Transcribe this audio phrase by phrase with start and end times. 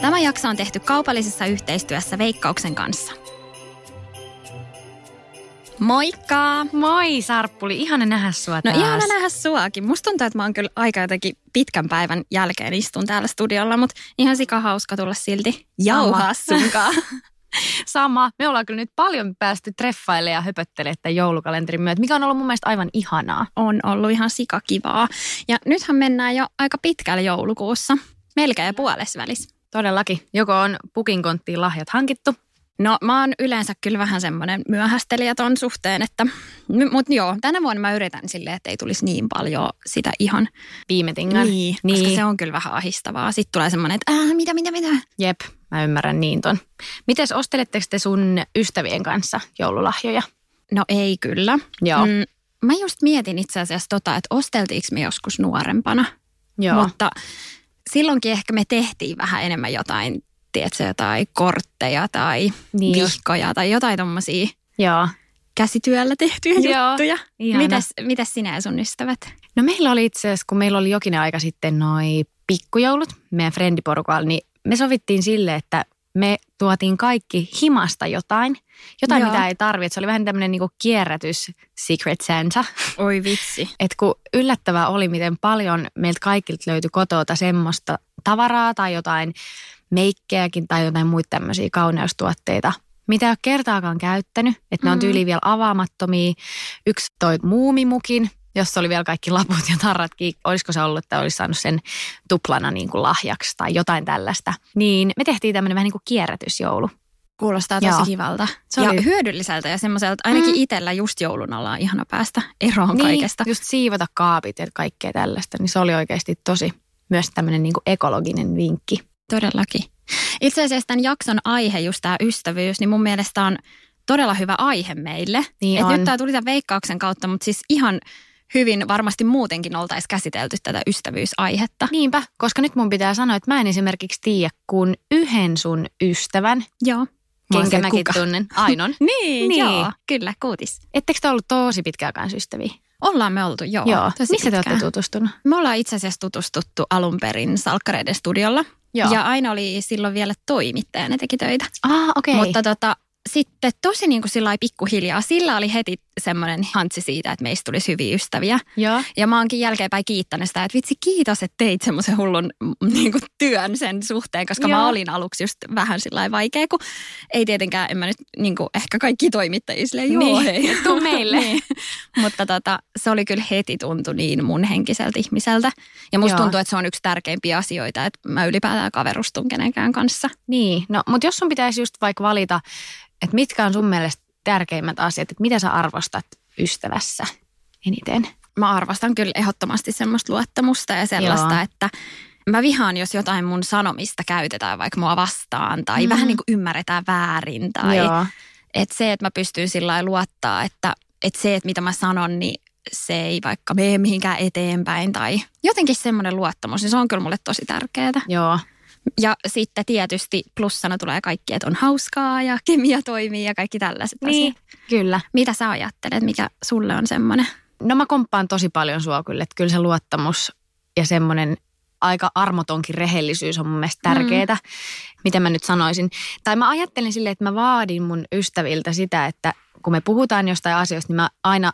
[0.00, 3.12] Tämä jakso on tehty kaupallisessa yhteistyössä Veikkauksen kanssa.
[5.78, 6.66] Moikka!
[6.72, 8.76] Moi Sarppuli, ihana nähdä sua No taas.
[8.76, 9.86] ihana nähdä suakin.
[9.86, 13.94] Musta tuntuu, että mä oon kyllä aika jotenkin pitkän päivän jälkeen istun täällä studiolla, mutta
[14.18, 16.94] ihan sika hauska tulla silti jauhaa sunkaan.
[17.86, 18.30] Sama.
[18.38, 22.36] Me ollaan kyllä nyt paljon päästy treffaille ja höpöttelemään tämän joulukalenterin myötä, mikä on ollut
[22.36, 23.46] mun mielestä aivan ihanaa.
[23.56, 25.08] on ollut ihan sikakivaa.
[25.48, 27.98] Ja nythän mennään jo aika pitkälle joulukuussa,
[28.36, 29.48] melkein puolesvälis.
[29.70, 30.28] Todellakin.
[30.34, 32.34] Joko on pukinkonttiin lahjat hankittu?
[32.78, 36.26] No mä oon yleensä kyllä vähän semmoinen myöhästelijä ton suhteen, että,
[36.90, 40.48] mutta joo, tänä vuonna mä yritän silleen, että ei tulisi niin paljon sitä ihan,
[40.88, 41.46] Viime tingan.
[41.46, 42.16] niin, koska niin.
[42.16, 43.32] se on kyllä vähän ahistavaa.
[43.32, 44.88] Sitten tulee semmoinen, että äh, mitä, mitä, mitä.
[45.18, 46.58] Jep, mä ymmärrän niin ton.
[47.06, 50.22] Mites osteletteko te sun ystävien kanssa joululahjoja?
[50.72, 51.58] No ei kyllä.
[51.82, 52.06] Joo.
[52.06, 52.24] Mm,
[52.62, 56.04] mä just mietin itse asiassa tota, että osteltiinko me joskus nuorempana.
[56.58, 56.82] Joo.
[56.82, 57.10] Mutta
[57.90, 60.22] silloinkin ehkä me tehtiin vähän enemmän jotain,
[60.56, 64.46] tiedätkö, jotain kortteja tai Niin vihkoja tai jotain tommosia
[64.78, 65.08] Joo.
[65.54, 67.18] käsityöllä tehtyjä Joo, juttuja.
[67.38, 67.62] ihana.
[67.64, 69.18] Mites, mites sinä ja sun ystävät?
[69.56, 74.28] No meillä oli itse asiassa, kun meillä oli jokinen aika sitten noi pikkujoulut meidän frendiporukalla,
[74.28, 75.84] niin me sovittiin sille, että
[76.14, 78.56] me tuotiin kaikki himasta jotain.
[79.02, 79.30] Jotain, Joo.
[79.30, 79.94] mitä ei tarvitse.
[79.94, 82.64] Se oli vähän tämmöinen niinku kierrätys Secret Santa.
[82.98, 83.68] Oi vitsi.
[83.80, 89.34] Et kun yllättävää oli, miten paljon meiltä kaikilta löytyi kotota semmoista tavaraa tai jotain
[89.90, 92.72] meikkejäkin tai jotain muita tämmöisiä kauneustuotteita,
[93.06, 94.54] mitä ei ole kertaakaan käyttänyt.
[94.72, 95.00] Että ne on Mm.
[95.00, 96.32] tyyliin vielä avaamattomia.
[96.86, 100.34] Yksi toi muumimukin, jossa oli vielä kaikki laput ja tarratkin.
[100.44, 101.78] Olisiko se ollut, että olisi saanut sen
[102.28, 104.54] tuplana niin kuin lahjaksi tai jotain tällaista.
[104.74, 106.90] Niin me tehtiin tämmöinen vähän niin kuin kierrätysjoulu.
[107.40, 108.04] Kuulostaa tosi Joo.
[108.04, 108.48] kivalta.
[108.70, 110.60] Se ja oli- hyödylliseltä ja semmoiselta, ainakin Mm.
[110.60, 113.44] itsellä just joulun alla on ihana päästä eroon kaikesta.
[113.46, 115.56] Just siivota kaapit ja kaikkea tällaista.
[115.60, 116.72] Niin se oli oikeasti tosi
[117.08, 119.00] myös tämmöinen niin kuin ekologinen vinkki.
[119.30, 119.84] Todellakin.
[120.40, 123.56] Itse asiassa tämän jakson aihe, just tämä ystävyys, niin mun mielestä on
[124.06, 125.46] todella hyvä aihe meille.
[125.60, 125.92] Niin Et on.
[125.92, 128.00] nyt tämä tuli tämän veikkauksen kautta, mutta siis ihan
[128.54, 131.88] hyvin varmasti muutenkin oltaisiin käsitelty tätä ystävyysaihetta.
[131.90, 136.64] Niinpä, koska nyt mun pitää sanoa, että mä en esimerkiksi tiedä kun yhden sun ystävän,
[136.82, 137.06] Joo.
[137.52, 138.90] kenkä mäkin tunnen, Ainon.
[139.00, 139.58] Niin, Niin.
[139.66, 140.78] joo, kyllä, kuutis.
[140.94, 142.72] Ettekö te ollut tosi pitkään kanssa ystäviä?
[143.00, 143.84] Ollaan me oltu, joo.
[143.86, 144.10] Joo.
[144.18, 144.62] Missä te pitkään.
[144.66, 145.30] olette tutustunut?
[145.44, 148.64] Me ollaan itse asiassa tutustuttu alun perin Salkkareiden studiolla.
[148.96, 149.12] Joo.
[149.12, 151.64] Ja Aino oli silloin vielä toimittaja, ne teki töitä.
[151.82, 152.34] Ah, okei.
[152.34, 152.46] Okay.
[152.46, 152.96] Mutta tota,
[153.28, 154.30] sitten tosi niin kuin
[154.60, 158.58] pikkuhiljaa, sillä oli heti semmoinen hantsi siitä, että meistä tulisi hyviä ystäviä.
[158.76, 159.02] Joo.
[159.16, 162.50] Ja mä oonkin jälkeenpäin kiittänyt sitä, että vitsi kiitos, että teit semmoisen hullun
[162.92, 164.78] niin kuin työn sen suhteen, koska Joo.
[164.78, 166.78] mä olin aluksi just vähän sillä vaikea, kun
[167.34, 170.76] ei tietenkään, en mä nyt niin kuin ehkä kaikki toimittajia silleen, joo Niin, hei.
[170.84, 171.36] tuu meille.
[171.40, 171.62] niin.
[172.16, 175.72] Mutta tota, se oli kyllä heti tuntu niin mun henkiseltä ihmiseltä.
[176.12, 176.42] Ja musta Joo.
[176.42, 180.28] tuntuu, että se on yksi tärkeimpiä asioita, että mä ylipäätään kaverustun kenenkään kanssa.
[180.46, 182.60] Niin, no mutta jos sun pitäisi just vaikka valita,
[183.22, 186.26] että mitkä on sun mielestä tärkeimmät asiat, että mitä sä arvostat
[186.58, 187.24] ystävässä
[187.86, 188.26] eniten?
[188.58, 191.62] mä arvostan kyllä ehdottomasti semmoista luottamusta ja sellaista, Joo.
[191.62, 191.88] että
[192.50, 196.08] mä vihaan, jos jotain mun sanomista käytetään vaikka mua vastaan tai Mm.
[196.08, 197.96] vähän niin kuin ymmärretään väärin tai
[198.74, 202.38] että se, että mä pystyn sillä lailla luottaa, että, että se, että mitä mä sanon,
[202.38, 202.62] niin
[202.92, 207.36] se ei vaikka mene mihinkään eteenpäin tai jotenkin semmoinen luottamus, niin se on kyllä mulle
[207.44, 208.12] tosi tärkeää.
[208.28, 208.58] Joo.
[209.20, 214.18] Ja sitten tietysti plussana tulee kaikki, että on hauskaa ja kemia toimii ja kaikki tällaiset
[214.24, 214.78] Niin, asiat.
[214.88, 215.20] kyllä.
[215.32, 217.46] Mitä sä ajattelet, mikä sulle on semmoinen?
[217.82, 220.52] No mä komppaan tosi paljon sua kyllä, että kyllä se luottamus
[220.96, 221.56] ja semmoinen
[222.00, 224.44] aika armotonkin rehellisyys on mun mielestä tärkeää.
[224.54, 224.70] Mm.
[225.24, 226.10] Miten mä nyt sanoisin.
[226.44, 229.52] Tai mä ajattelen silleen, että mä vaadin mun ystäviltä sitä, että
[229.82, 231.72] kun me puhutaan jostain asioista, niin mä aina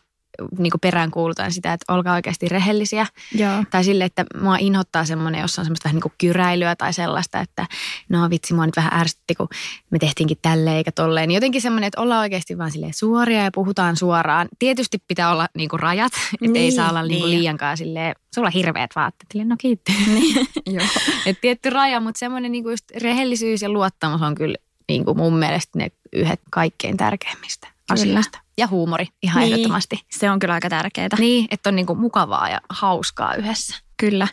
[0.59, 3.07] niin perään kuulutan sitä, että olkaa oikeasti rehellisiä.
[3.35, 3.65] Joo.
[3.71, 7.41] Tai sille, että mua inhottaa semmoinen, jos on semmoista vähän niin kuin kyräilyä tai sellaista,
[7.41, 7.67] että
[8.09, 9.49] no vitsi, mua nyt vähän ärsytti, kun
[9.91, 11.29] me tehtiinkin tälleen eikä tolleen.
[11.29, 14.49] Niin jotenkin semmoinen, että ollaan oikeasti vaan silleen suoria ja puhutaan suoraan.
[14.59, 17.39] Tietysti pitää olla niin kuin rajat, että ei Niin, saa olla niin kuin niin.
[17.39, 19.27] liiankaan silleen, sulla on hirveät vaatteet.
[19.33, 19.95] Silleen, no kiitos.
[20.07, 20.47] Niin,
[20.77, 20.87] joo.
[21.27, 24.57] Et tietty raja, mutta semmoinen niin kuin just rehellisyys ja luottamus on kyllä
[24.89, 28.39] niin kuin mun mielestä ne yhdet kaikkein tärkeimmistä asiasta.
[28.59, 29.53] Ja huumori ihan Niin.
[29.53, 30.01] ehdottomasti.
[30.11, 31.09] Se on kyllä aika tärkeää.
[31.19, 33.77] Niin, että on niinku mukavaa ja hauskaa yhdessä.
[33.97, 34.29] Kyllä.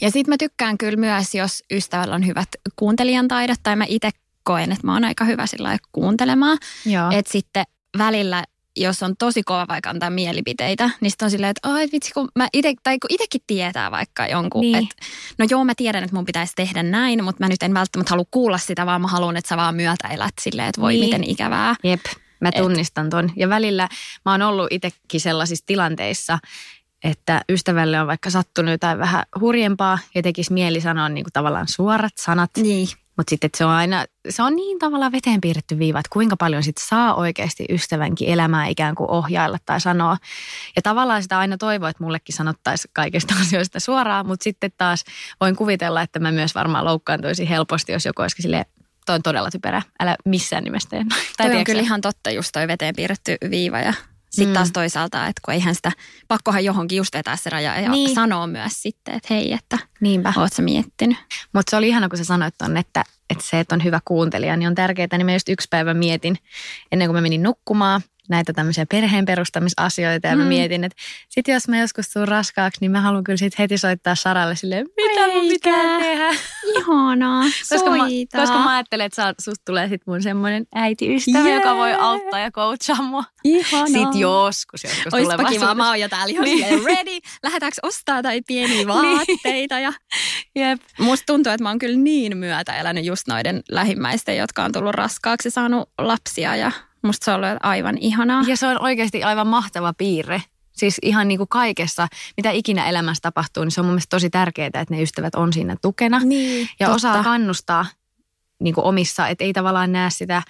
[0.00, 4.10] Ja sitten mä tykkään kyllä myös, jos ystävällä on hyvät kuuntelijan taidot, tai mä itse
[4.42, 6.58] koen, että mä oon aika hyvä sillä kuuntelemaan.
[7.12, 7.64] Että sitten
[7.98, 8.44] välillä,
[8.76, 12.28] jos on tosi kova vaikka antaa mielipiteitä, niin sitten on silleen, että ai vitsi, kun
[12.36, 14.76] mä ite, tai kun itsekin tietää vaikka jonkun, Niin.
[14.76, 14.94] että
[15.38, 18.24] no joo, mä tiedän, että mun pitäisi tehdä näin, mutta mä nyt en välttämättä halua
[18.30, 21.04] kuulla sitä, vaan mä haluan, että sä vaan myötäelät silleen, että voi Niin.
[21.04, 21.74] miten ikävää.
[21.84, 22.00] Jep,
[22.48, 23.30] mä tunnistan ton.
[23.36, 23.88] Ja välillä
[24.24, 26.38] mä oon ollut itsekin sellaisissa tilanteissa,
[27.04, 31.68] että ystävälle on vaikka sattunut jotain vähän hurjempaa ja tekisi mieli sanoa niin kuin tavallaan
[31.68, 32.50] suorat sanat.
[32.56, 32.88] Niin.
[33.16, 36.62] Mutta sitten se on aina, se on niin tavallaan veteen piirretty viiva, että kuinka paljon
[36.62, 40.16] sit saa oikeasti ystävänkin elämää ikään kuin ohjailla tai sanoa.
[40.76, 45.04] Ja tavallaan sitä aina toivoo, että mullekin sanottaisiin kaikista asioista suoraan, mutta sitten taas
[45.40, 48.66] voin kuvitella, että mä myös varmaan loukkaantuisin helposti, jos joku olisikin silleen,
[49.04, 50.98] toi on todella typerä, älä missään nimessä tee.
[51.04, 53.94] noin." Toi on kyllä ihan totta, just toi veteen piirretty viiva ja
[54.30, 54.54] sitten Mm.
[54.54, 55.92] taas toisaalta, että kun eihän sitä,
[56.28, 58.14] pakkohan johonkin just vetää se raja ja niin.
[58.14, 60.32] sanoo myös sitten, että hei, että Niinpä.
[60.36, 61.18] oot sä miettinyt.
[61.52, 64.56] Mutta se oli ihana, kun sä sanoit ton, että, että se, että on hyvä kuuntelija,
[64.56, 65.08] niin on tärkeää.
[65.12, 66.36] Niin mä just yksi päivä mietin,
[66.92, 70.26] ennen kuin mä menin nukkumaan, näitä tämmöisiä perheen perustamisasioita.
[70.28, 70.48] Ja mä Mm.
[70.48, 70.96] mietin, että
[71.28, 74.86] sit jos mä joskus tuun raskaaksi, niin mä haluan kyllä sit heti soittaa Saralle silleen,
[74.96, 75.70] mitä mun Eikä.
[75.70, 76.30] pitää tehdä.
[76.78, 77.96] Ihanaa, Koska mä,
[78.40, 81.54] koska mä ajattelen, että sä- susta tulee sit mun semmoinen äitiystävä, Jee.
[81.54, 83.24] joka voi auttaa ja coachaa mua.
[83.44, 83.86] Ihanaa.
[83.86, 85.74] Sit joskus, joskus Oispa kiva, tulevaisuudessa.
[85.74, 86.84] mä oon jo täällä ihan Niin.
[86.84, 87.18] ready.
[87.42, 89.78] Lähdetäänkö ostaa tai pieniä vaatteita.
[89.78, 89.92] Ja
[90.56, 90.80] Jep.
[90.98, 94.94] musta tuntuu, että mä oon kyllä niin myötä elänyt just noiden lähimmäisten, jotka on tullut
[94.94, 96.56] raskaaksi ja saanut lapsia.
[96.56, 96.72] Ja
[97.04, 98.42] musta se on ollut aivan ihanaa.
[98.46, 100.42] Ja se on oikeasti aivan mahtava piirre.
[100.72, 104.30] Siis ihan niin kuin kaikessa, mitä ikinä elämässä tapahtuu, niin se on mun mielestä tosi
[104.30, 106.18] tärkeää, että ne ystävät on siinä tukena.
[106.24, 106.96] Niin, ja totta.
[106.96, 107.86] osaa kannustaa
[108.60, 110.42] niin kuin omissa, että ei tavallaan näe sitä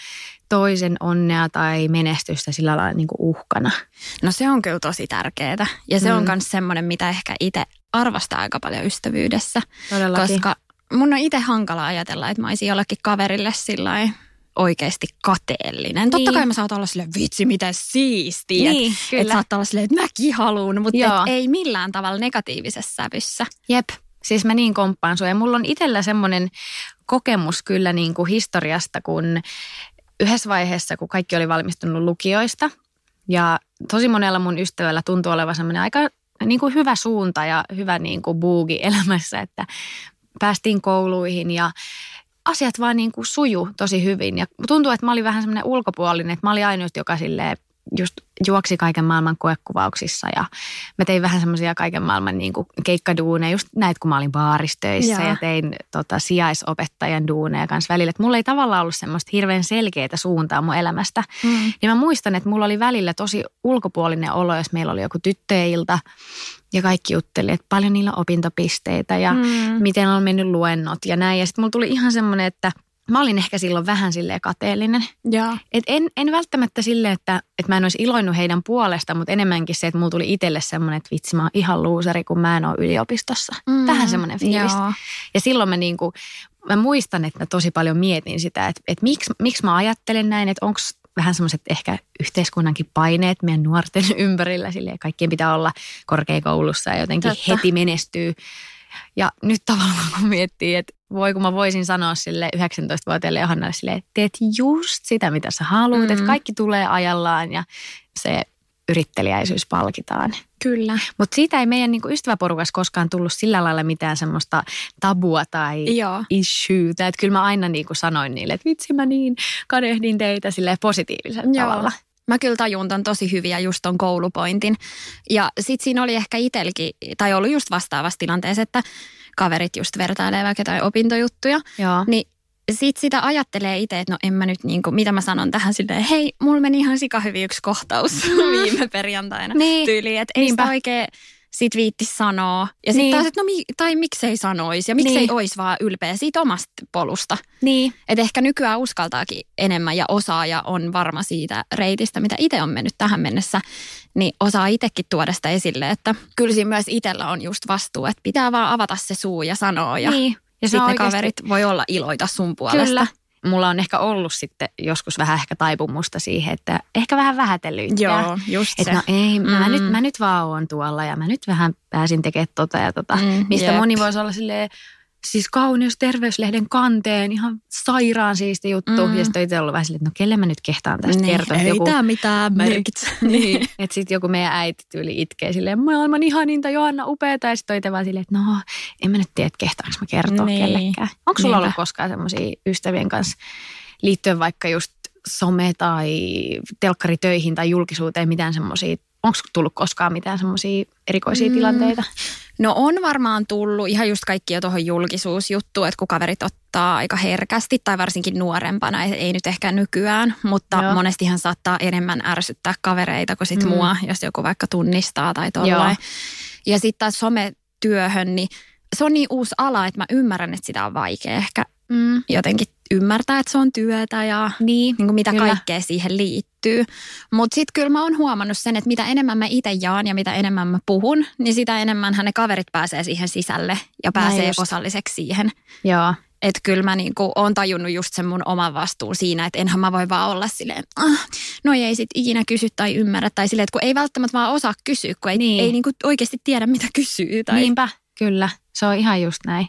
[0.48, 3.70] toisen onnea tai menestystä sillä lailla niin kuin uhkana.
[4.22, 5.66] No se on kyllä tosi tärkeää.
[5.90, 6.16] Ja se Mm.
[6.16, 7.62] on myös semmoinen, mitä ehkä itse
[7.92, 9.60] arvostaa aika paljon ystävyydessä.
[9.90, 10.28] Todellakin.
[10.42, 10.56] Koska
[10.92, 13.92] mun on itse hankala ajatella, että mä olisin jollekin kaverille sillä
[14.56, 16.10] oikeasti kateellinen.
[16.10, 16.34] Totta Niin.
[16.34, 18.70] kai mä saatan olla silleen, vitsi mitä siistiä.
[18.70, 22.94] Niin, että et saattaa olla silleen, että mäkin haluun, mutta et ei millään tavalla negatiivisessa
[22.94, 23.46] sävyssä.
[23.68, 23.88] Jep,
[24.24, 25.28] siis mä niin komppaan sua.
[25.28, 26.48] Ja mulla on itsellä semmoinen
[27.06, 29.40] kokemus kyllä niin kuin historiasta, kun
[30.20, 32.70] yhdessä vaiheessa, kun kaikki oli valmistunut lukioista
[33.28, 33.58] ja
[33.90, 35.98] tosi monella mun ystävällä tuntuu olevan semmoinen aika
[36.44, 39.66] niin kuin hyvä suunta ja hyvä niin kuin buugi elämässä, että
[40.40, 41.70] päästiin kouluihin ja
[42.44, 44.38] asiat vaan niin kuin suju tosi hyvin.
[44.38, 47.56] Ja tuntuu, että mä olin vähän semmoinen ulkopuolinen, että mä olin ainut, joka silleen
[47.98, 48.14] just
[48.46, 50.44] juoksi kaiken maailman koekuvauksissa ja
[50.98, 55.12] mä tein vähän semmoisia kaiken maailman niin kuin keikkaduuneja, just näitä kun mä olin baaristöissä
[55.12, 55.28] Joo.
[55.28, 58.10] ja tein tota, sijaisopettajan duuneja kanssa välillä.
[58.10, 61.24] Et mulla ei tavallaan ollut semmoista hirveän selkeää suuntaa mun elämästä.
[61.42, 61.50] Mm.
[61.50, 65.98] Niin mä muistan, että mulla oli välillä tosi ulkopuolinen olo, jos meillä oli joku tyttöilta
[66.72, 69.42] ja kaikki jutteli, että paljon niillä on opintopisteitä ja Mm.
[69.82, 71.40] miten on mennyt luennot ja näin.
[71.40, 72.72] Ja sitten mulla tuli ihan semmoinen, että
[73.10, 75.04] mä olin ehkä silloin vähän silleen kateellinen.
[75.72, 79.74] Et en, en välttämättä sille, että, että mä en olisi iloinnut heidän puolesta, mutta enemmänkin
[79.74, 82.64] se, että mulla tuli itselle semmoinen, että vitsi mä oon ihan luuseri, kun mä en
[82.64, 83.52] ole yliopistossa.
[83.66, 83.86] Mm.
[83.86, 84.72] Vähän semmoinen fiilis.
[84.72, 84.92] Joo.
[85.34, 86.12] Ja silloin mä, niinku,
[86.68, 90.48] mä muistan, että mä tosi paljon mietin sitä, että, että miksi, miksi mä ajattelen näin,
[90.48, 90.80] että onko
[91.16, 94.70] vähän semmoiset ehkä yhteiskunnankin paineet meidän nuorten ympärillä.
[94.70, 95.72] Silleen, kaikkien pitää olla
[96.06, 97.56] korkeakoulussa ja jotenkin Totta.
[97.56, 98.34] heti menestyy.
[99.16, 103.98] Ja nyt tavallaan kun miettii, että voi kun mä voisin sanoa sille 19-vuotiaille Johannalle silleen,
[103.98, 106.10] että teet just sitä, mitä sä haluat, mm.
[106.10, 106.26] että Mm.
[106.26, 107.64] kaikki tulee ajallaan ja
[108.20, 108.42] se
[108.88, 110.32] yrittelijäisyys palkitaan.
[110.62, 110.98] Kyllä.
[111.18, 114.62] Mutta siitä ei meidän niinku ystäväporukassa koskaan tullut sillä lailla mitään semmoista
[115.00, 116.24] tabua tai Joo.
[116.30, 117.06] issuetä.
[117.08, 119.36] Että kyllä mä aina niinku sanoin niille, että vitsi mä niin
[119.68, 121.68] kadehdin teitä silleen positiivisella Joo.
[121.68, 121.92] tavalla.
[122.28, 124.74] Mä kyllä tajun ton tosi hyviä just ton koulupointin.
[125.30, 128.82] Ja sit siinä oli ehkä itselläkin, tai ollut just vastaavassa tilanteessa, että
[129.36, 131.60] kaverit just vertailee vaikka jotain opintojuttuja.
[131.78, 132.04] Joo.
[132.06, 132.28] Niin
[132.72, 136.02] sit sitä ajattelee itse, että no en mä nyt niinku, mitä mä sanon tähän silleen,
[136.02, 138.12] hei, mulla meni ihan sika hyvin yksi kohtaus
[138.62, 139.86] viime perjantaina Niin.
[139.86, 141.06] tyyliin, että ei sitä oikein
[141.54, 142.68] sit viitti sanoa.
[142.86, 143.14] Ja sitten Niin.
[143.14, 145.32] taas, että no mi- tai miksei sanoisi ja miksei Niin.
[145.32, 147.36] ois vaan ylpeä siitä omasta polusta.
[147.62, 147.94] Niin.
[148.08, 152.68] Et ehkä nykyään uskaltaakin enemmän ja osaa ja on varma siitä reitistä, mitä itse on
[152.68, 153.60] mennyt tähän mennessä,
[154.14, 158.20] niin osaa itsekin tuoda sitä esille, että kyllä siinä myös itsellä on just vastuu, että
[158.22, 160.36] pitää vaan avata se suu ja sanoa ja, niin.
[160.62, 162.86] ja sitten on ne oikeasti- kaverit voi olla iloita sun puolesta.
[162.86, 163.06] Kyllä.
[163.44, 168.00] Mulla on ehkä ollut sitten joskus vähän ehkä taipumusta siihen, että ehkä vähän vähätellyt.
[168.00, 168.82] Joo, just se.
[168.82, 169.72] Että no ei, mä, Mm.
[169.72, 173.16] nyt, mä nyt vaan oon tuolla ja mä nyt vähän pääsin tekemään tota ja tota.
[173.16, 173.76] Mm, mistä jep.
[173.76, 174.68] moni voisi olla silleen,
[175.24, 179.06] siis kauneus terveyslehden kanteen, ihan sairaan siisti juttu.
[179.06, 179.18] Mm.
[179.18, 181.56] Ja sitten itse ollut vähän silleen, että no kelle mä nyt kehtaan tästä niin, kertoa.
[181.56, 183.06] Ei joku, tämä mitään merkitse.
[183.20, 183.32] niin.
[183.32, 183.68] niin.
[183.78, 187.46] Että sitten joku meidän äiti tyyli itkee silleen, maailman ihaninta Johanna upeeta.
[187.46, 188.60] Ja sitten itse vaan silleen, että no
[189.02, 190.64] en mä nyt tiedä, että kehtaanko mä kertoa niin.
[190.64, 191.08] kellekään.
[191.26, 191.64] Onko sulla Niinpä.
[191.64, 193.36] ollut koskaan semmoisia ystävien kanssa
[194.02, 194.92] liittyen vaikka just
[195.28, 196.20] some tai
[196.80, 201.54] telkkaritöihin tai julkisuuteen mitään semmoisia Onko tullut koskaan mitään semmoisia erikoisia mm.
[201.54, 202.04] tilanteita?
[202.58, 207.16] No on varmaan tullut ihan just kaikki jo tuohon julkisuusjuttuun, että kun kaverit ottaa aika
[207.16, 210.94] herkästi tai varsinkin nuorempana, ei nyt ehkä nykyään, mutta Joo.
[210.94, 213.68] monestihan saattaa enemmän ärsyttää kavereita kuin sit mm.
[213.68, 215.96] mua, jos joku vaikka tunnistaa tai tollain.
[216.66, 218.48] Ja sitten taas sometyöhön, niin
[218.96, 222.22] se on niin uusi ala, että mä ymmärrän, että sitä on vaikea ehkä mm.
[222.28, 225.46] jotenkin ymmärtää, että se on työtä ja niin, niin kuin mitä kyllä.
[225.46, 226.84] kaikkea siihen liittyy.
[227.32, 230.34] Mutta sitten kyllä mä oon huomannut sen, että mitä enemmän mä itse jaan ja mitä
[230.34, 235.50] enemmän mä puhun, niin sitä enemmän ne kaverit pääsee siihen sisälle ja pääsee osalliseksi siihen.
[235.84, 236.14] Joo.
[236.42, 239.92] Että kyllä mä niinku oon tajunnut just sen mun oman vastuun siinä, että enhän mä
[239.92, 241.28] voi vaan olla silleen, ah,
[241.64, 243.30] no ei sit ikinä kysy tai ymmärrä.
[243.34, 245.64] Tai silleen, että kun ei välttämättä vaan osaa kysyä, kun ei, niin.
[245.64, 247.44] ei niinku oikeasti tiedä mitä kysyy.
[247.44, 247.60] Tai...
[247.60, 247.88] Niinpä,
[248.18, 248.48] kyllä.
[248.74, 249.68] Se on ihan just näin.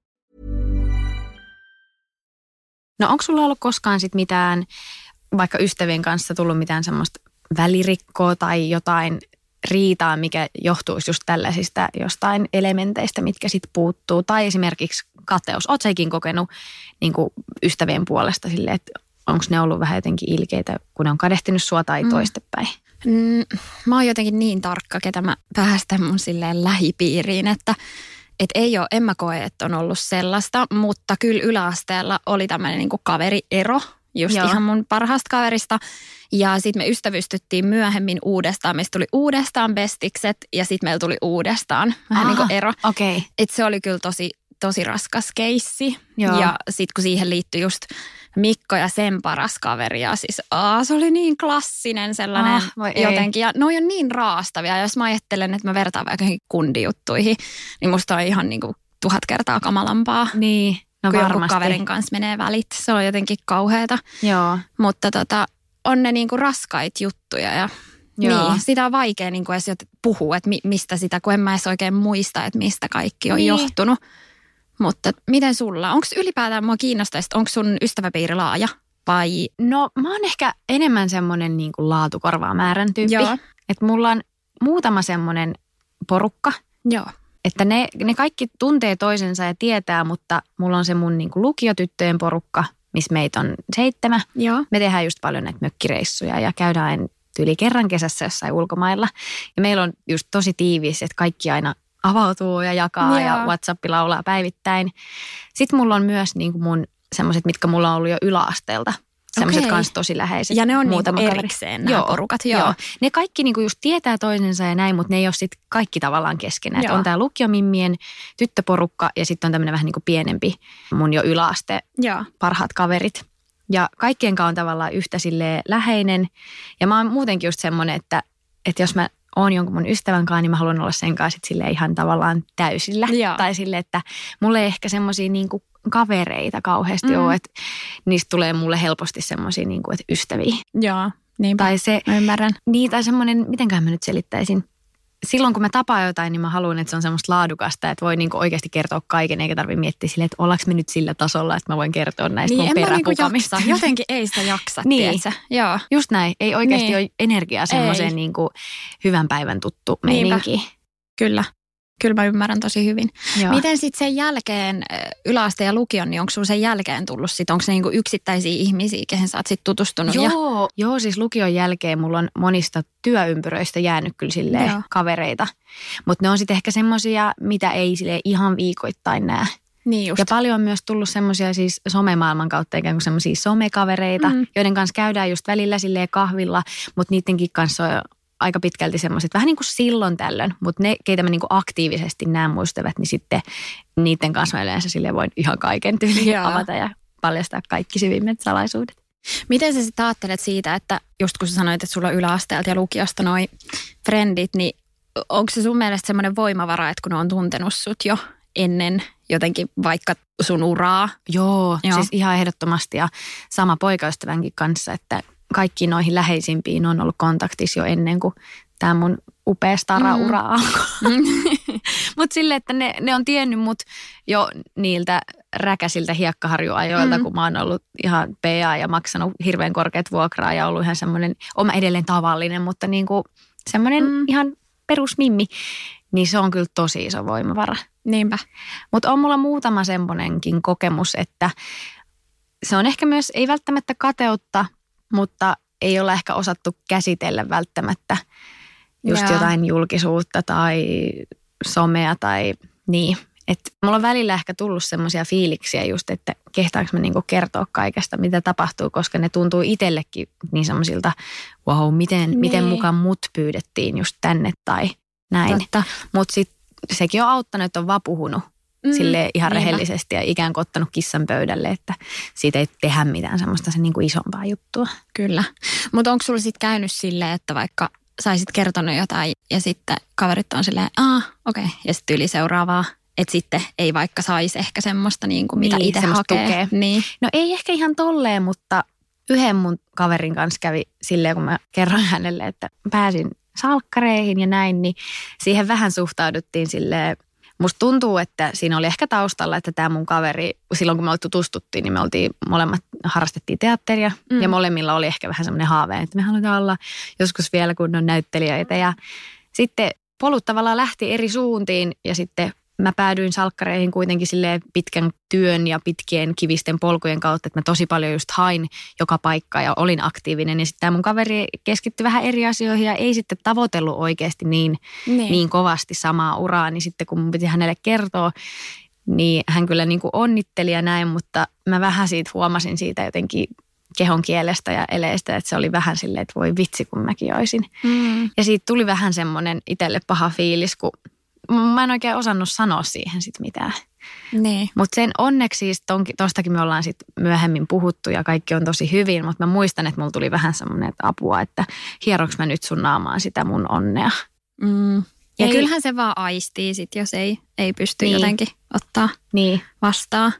[3.01, 4.63] No onko sulla ollut koskaan sit mitään
[5.37, 7.19] vaikka ystävien kanssa tullut mitään semmoista
[7.57, 9.19] välirikkoa tai jotain
[9.71, 14.23] riitaa, mikä johtuisi just tällaisista jostain elementeistä, mitkä sitten puuttuu.
[14.23, 15.67] Tai esimerkiksi kateus.
[15.67, 16.49] Oletko seikin kokenut
[17.01, 17.13] niin
[17.63, 18.91] ystävien puolesta sille, että
[19.27, 22.09] onko ne ollut vähän jotenkin ilkeitä, kun ne on kadehtinut sua tai mm.
[22.09, 22.67] toistepäin?
[23.05, 27.75] Mm, mä oon jotenkin niin tarkka, ketä mä päästän mun silleen lähipiiriin, että
[28.41, 32.79] et ei ole, en mä koe, että on ollut sellaista, mutta kyllä yläasteella oli tämmöinen
[32.79, 33.81] niin kaveriero,
[34.15, 34.45] just Joo.
[34.45, 35.79] ihan mun parhaasta kaverista.
[36.31, 38.75] Ja sitten me ystävystyttiin myöhemmin uudestaan.
[38.75, 42.73] Meistä tuli uudestaan bestikset ja sitten meillä tuli uudestaan vähän niin kuin ero.
[42.83, 43.21] Okay.
[43.37, 44.29] Et se oli kyllä tosi,
[44.61, 45.97] tosi raskas keissi.
[46.17, 46.39] Joo.
[46.39, 47.81] Ja sitten kun siihen liittyi just
[48.35, 50.01] Mikko ja sen paras kaveri.
[50.01, 53.41] Ja siis aa, se oli niin klassinen sellainen ah, jotenkin.
[53.41, 54.81] Ja ne on niin raastavia.
[54.81, 57.35] Jos mä ajattelen, että mä vertaan vaikka kundijuttuihin,
[57.81, 60.27] niin musta on ihan niin kuin tuhat kertaa kamalampaa.
[60.33, 60.77] Niin.
[61.03, 62.67] No kun joku kaverin kanssa menee välit.
[62.73, 63.97] Se on jotenkin kauheata.
[64.21, 64.57] Joo.
[64.77, 65.45] Mutta tota,
[65.85, 67.69] on ne niinku raskait juttuja ja
[68.17, 68.51] Joo.
[68.51, 71.67] Niin, sitä on vaikea niin kuin edes puhua, että mistä sitä, kun en mä edes
[71.67, 73.47] oikein muista, että mistä kaikki on niin.
[73.47, 73.99] johtunut.
[74.81, 75.91] Mutta miten sulla?
[75.91, 78.67] Onko ylipäätään mua kiinnostaisi, onko sun ystäväpiiri laaja
[79.07, 79.49] vai?
[79.59, 83.13] No mä oon ehkä enemmän semmoinen niin kuin laatukorvaa määrän tyyppi.
[83.13, 83.37] Joo.
[83.69, 84.21] Että mulla on
[84.63, 85.53] muutama semmoinen
[86.07, 86.51] porukka.
[86.85, 87.05] Joo.
[87.45, 91.43] Että ne, ne kaikki tuntee toisensa ja tietää, mutta mulla on se mun niin kuin
[91.43, 94.21] lukiotyttöjen porukka, missä meitä on seitsemän.
[94.35, 94.65] Joo.
[94.71, 97.07] Me tehdään just paljon näitä mökkireissuja ja käydään
[97.39, 99.07] yli kerran kesässä jossain ulkomailla.
[99.57, 103.27] Ja meillä on just tosi tiivis, että kaikki aina avautuu ja jakaa Joo.
[103.27, 104.91] ja WhatsApp laulaa päivittäin.
[105.53, 106.83] Sitten mulla on myös niin kuin mun
[107.15, 108.93] semmoiset, mitkä mulla on ollut jo yläasteelta.
[109.31, 109.69] Semmoiset okay.
[109.69, 110.57] kanssa tosi läheiset.
[110.57, 112.45] Ja ne on niinku erikseen nämä joo, porukat.
[112.45, 112.59] Joo.
[112.59, 112.73] joo.
[113.01, 116.37] Ne kaikki niinku just tietää toisensa ja näin, mutta ne ei ole sit kaikki tavallaan
[116.37, 116.91] keskenään.
[116.91, 117.95] On tämä lukiomimmien
[118.37, 120.55] tyttöporukka ja sitten on tämmöinen vähän niinku pienempi
[120.93, 122.23] mun jo yläaste joo.
[122.39, 123.25] parhaat kaverit.
[123.71, 125.17] Ja kaikkien kanssa on tavallaan yhtä
[125.67, 126.27] läheinen.
[126.79, 128.23] Ja mä oon muutenkin just semmoinen, että,
[128.65, 131.69] että jos mä oon jonkun mun ystävän kanssa, niin mä haluan olla sen kanssa sille
[131.69, 133.07] ihan tavallaan täysillä.
[133.11, 133.37] Joo.
[133.37, 134.01] Tai sille, että
[134.41, 135.47] mulle ei ehkä semmoisia niin
[135.89, 137.25] kavereita kauheasti mm.
[137.25, 137.49] ole, että
[138.05, 140.55] niistä tulee mulle helposti semmoisia niin kuin, että ystäviä.
[140.73, 141.63] Joo, niinpä.
[141.63, 142.51] Tai se, mä ymmärrän.
[142.65, 144.63] Niin, tai semmoinen, mitenköhän mä nyt selittäisin
[145.25, 148.15] silloin kun mä tapaan jotain, niin mä haluan, että se on semmoista laadukasta, että voi
[148.15, 151.73] niinku oikeasti kertoa kaiken, eikä tarvitse miettiä sille, että ollaanko me nyt sillä tasolla, että
[151.73, 153.55] mä voin kertoa näistä niin, mun peräpukamista.
[153.55, 155.21] Niinku Jotenkin ei sitä jaksa, niin.
[155.49, 155.79] Joo.
[155.91, 156.33] Just näin.
[156.39, 156.97] Ei oikeasti niin.
[156.97, 158.49] ole energiaa semmoiseen niinku
[159.03, 160.71] hyvän päivän tuttu meininki.
[161.17, 161.43] Kyllä.
[162.01, 163.09] Kyllä mä ymmärrän tosi hyvin.
[163.41, 163.53] Joo.
[163.53, 164.83] Miten sitten sen jälkeen,
[165.25, 169.03] yläaste ja lukion, niin onko sulla sen jälkeen tullut sit, onko se niinku yksittäisiä ihmisiä,
[169.07, 170.15] kehen sä oot sit tutustunut?
[170.15, 174.81] Ja, Joo, joo, siis lukion jälkeen mulla on monista työympyröistä jäänyt kyllä silleen Joo.
[174.89, 175.47] kavereita.
[176.05, 179.45] Mutta ne on sitten ehkä semmoisia, mitä ei sille ihan viikoittain näe.
[179.85, 180.19] niin just.
[180.19, 184.47] Ja paljon on myös tullut semmoisia siis somemaailman kautta ikään kuin semmoisia somekavereita, mm.
[184.55, 186.63] joiden kanssa käydään just välillä silleen kahvilla,
[186.95, 188.01] mutta niidenkin kanssa on
[188.41, 192.25] aika pitkälti semmoiset, vähän niin kuin silloin tällöin, mutta ne, keitä mä niin kuin aktiivisesti
[192.25, 193.41] näen muistavat, niin sitten
[193.97, 196.47] niiden kanssa mä yleensä silleen voin ihan kaiken tyyliin Joo.
[196.47, 196.89] avata ja
[197.21, 199.01] paljastaa kaikki syvimmät salaisuudet.
[199.49, 202.75] Miten sä sitten ajattelet siitä, että just kun sä sanoit, että sulla on yläasteelta ja
[202.75, 203.47] lukiosta noi
[204.05, 204.77] frendit, niin
[205.29, 208.17] onko se sun mielestä semmoinen voimavara, että kun ne on tuntenut sut jo
[208.55, 211.09] ennen jotenkin vaikka sun uraa?
[211.29, 211.79] Joo, Joo.
[211.83, 213.09] Joo, siis ihan ehdottomasti ja
[213.49, 215.21] sama poikaystävänkin kanssa, että
[215.53, 218.33] kaikki noihin läheisimpiin on ollut kontaktissa jo ennen kuin
[218.79, 219.17] tämä mun
[219.47, 220.47] upea stara-ura Mm.
[220.49, 221.17] alkoi.
[222.17, 223.79] Mutta sille, että ne, ne on tiennyt mut
[224.27, 225.21] jo niiltä
[225.55, 227.23] räkäsiltä hiekkaharjuajoilta, Mm.
[227.23, 231.35] kun mä oon ollut ihan PA ja maksanut hirveän korkeat vuokraa ja ollut ihan semmoinen,
[231.55, 233.23] oma edelleen tavallinen, mutta niin kuin
[233.69, 234.09] semmoinen Mm.
[234.09, 234.25] mm.
[234.27, 234.53] ihan
[234.87, 235.45] perusmimmi.
[236.11, 237.75] Niin se on kyllä tosi iso voimavara.
[238.03, 238.37] Niinpä.
[238.91, 241.49] Mutta on mulla muutama semmoinenkin kokemus, että
[242.65, 244.65] se on ehkä myös, ei välttämättä kateutta,
[245.11, 248.17] mutta ei ole ehkä osattu käsitellä välttämättä
[249.03, 249.33] just Joo.
[249.33, 250.85] jotain julkisuutta tai
[251.65, 252.53] somea tai
[252.87, 253.17] niin.
[253.47, 258.17] Et mulla on välillä ehkä tullut semmoisia fiiliksiä just, että kehtaanko mä niinku kertoa kaikesta,
[258.17, 261.11] mitä tapahtuu, koska ne tuntuu itsellekin niin semmoisilta,
[261.67, 262.39] wow, miten, niin.
[262.39, 264.89] miten mukaan mut pyydettiin just tänne tai
[265.31, 265.67] näin.
[266.13, 266.55] Mutta sitten
[266.93, 268.43] sekin on auttanut, että on vaan puhunut
[268.85, 269.65] mm, sille ihan niinpä.
[269.65, 271.93] rehellisesti ja ikään kuin ottanut kissan pöydälle, että
[272.33, 274.87] siitä ei tehdä mitään semmoista sen niin kuin isompaa juttua.
[275.13, 275.43] Kyllä.
[275.91, 277.89] Mutta onko sulla sitten käynyt silleen, että vaikka
[278.21, 281.75] saisit kertonut jotain ja sitten kaverit on silleen, ah, okei, okay.
[281.85, 282.85] ja sitten yli seuraavaa.
[283.17, 286.45] Että sitten ei vaikka saisi ehkä semmoista niin kuin mitä Niin, itse hakee.
[286.45, 286.67] tukea.
[286.71, 287.03] Niin.
[287.21, 288.83] No ei ehkä ihan tolleen, mutta
[289.29, 294.81] yhden mun kaverin kanssa kävi silleen, kun mä kerroin hänelle, että pääsin salkkareihin ja näin,
[294.81, 294.95] niin
[295.43, 297.17] siihen vähän suhtauduttiin silleen,
[297.61, 301.83] Musta tuntuu, että siinä oli ehkä taustalla, että tämä mun kaveri, silloin kun me tutustuttiin,
[301.83, 304.41] niin me oltiin molemmat, harrastettiin teatteria Mm.
[304.41, 306.77] ja molemmilla oli ehkä vähän semmoinen haave, että me halutaan olla
[307.19, 308.93] joskus vielä kunnon näyttelijöitä ja
[309.53, 315.67] sitten polut tavallaan lähti eri suuntiin ja sitten mä päädyin salkkareihin kuitenkin silleen pitkän työn
[315.67, 318.67] ja pitkien kivisten polkujen kautta, että mä tosi paljon just hain
[318.99, 320.59] joka paikka ja olin aktiivinen.
[320.59, 324.77] Ja sitten tämä mun kaveri keskittyi vähän eri asioihin ja ei sitten tavoitellut oikeasti niin,
[325.07, 325.31] Niin.
[325.31, 326.71] niin kovasti samaa uraa.
[326.71, 328.31] Niin sitten kun mun piti hänelle kertoa,
[329.05, 333.47] niin hän kyllä niin kuin onnitteli ja näin, mutta mä vähän siitä huomasin siitä jotenkin
[333.97, 337.65] kehon kielestä ja eleistä, että se oli vähän silleen, että voi vitsi kun mäkin olisin.
[337.83, 338.23] Mm.
[338.37, 340.91] Ja siitä tuli vähän semmoinen itselle paha fiilis, kun
[341.51, 343.73] mä en oikein osannut sanoa siihen sit mitään.
[344.31, 344.69] Niin.
[344.75, 348.91] Mutta sen onneksi siis tonki, tostakin me ollaan sit myöhemmin puhuttu ja kaikki on tosi
[348.91, 351.65] hyvin, mutta mä muistan, että mulla tuli vähän semmoinen apua, että
[352.05, 354.09] hieroks mä nyt sun naamaan sitä mun onnea.
[354.61, 354.95] Mm.
[355.39, 358.13] Ja Ei- kyllähän se vaan aistii sit, jos ei, ei pysty Niin.
[358.13, 360.33] jotenkin ottaa Niin, vastaan.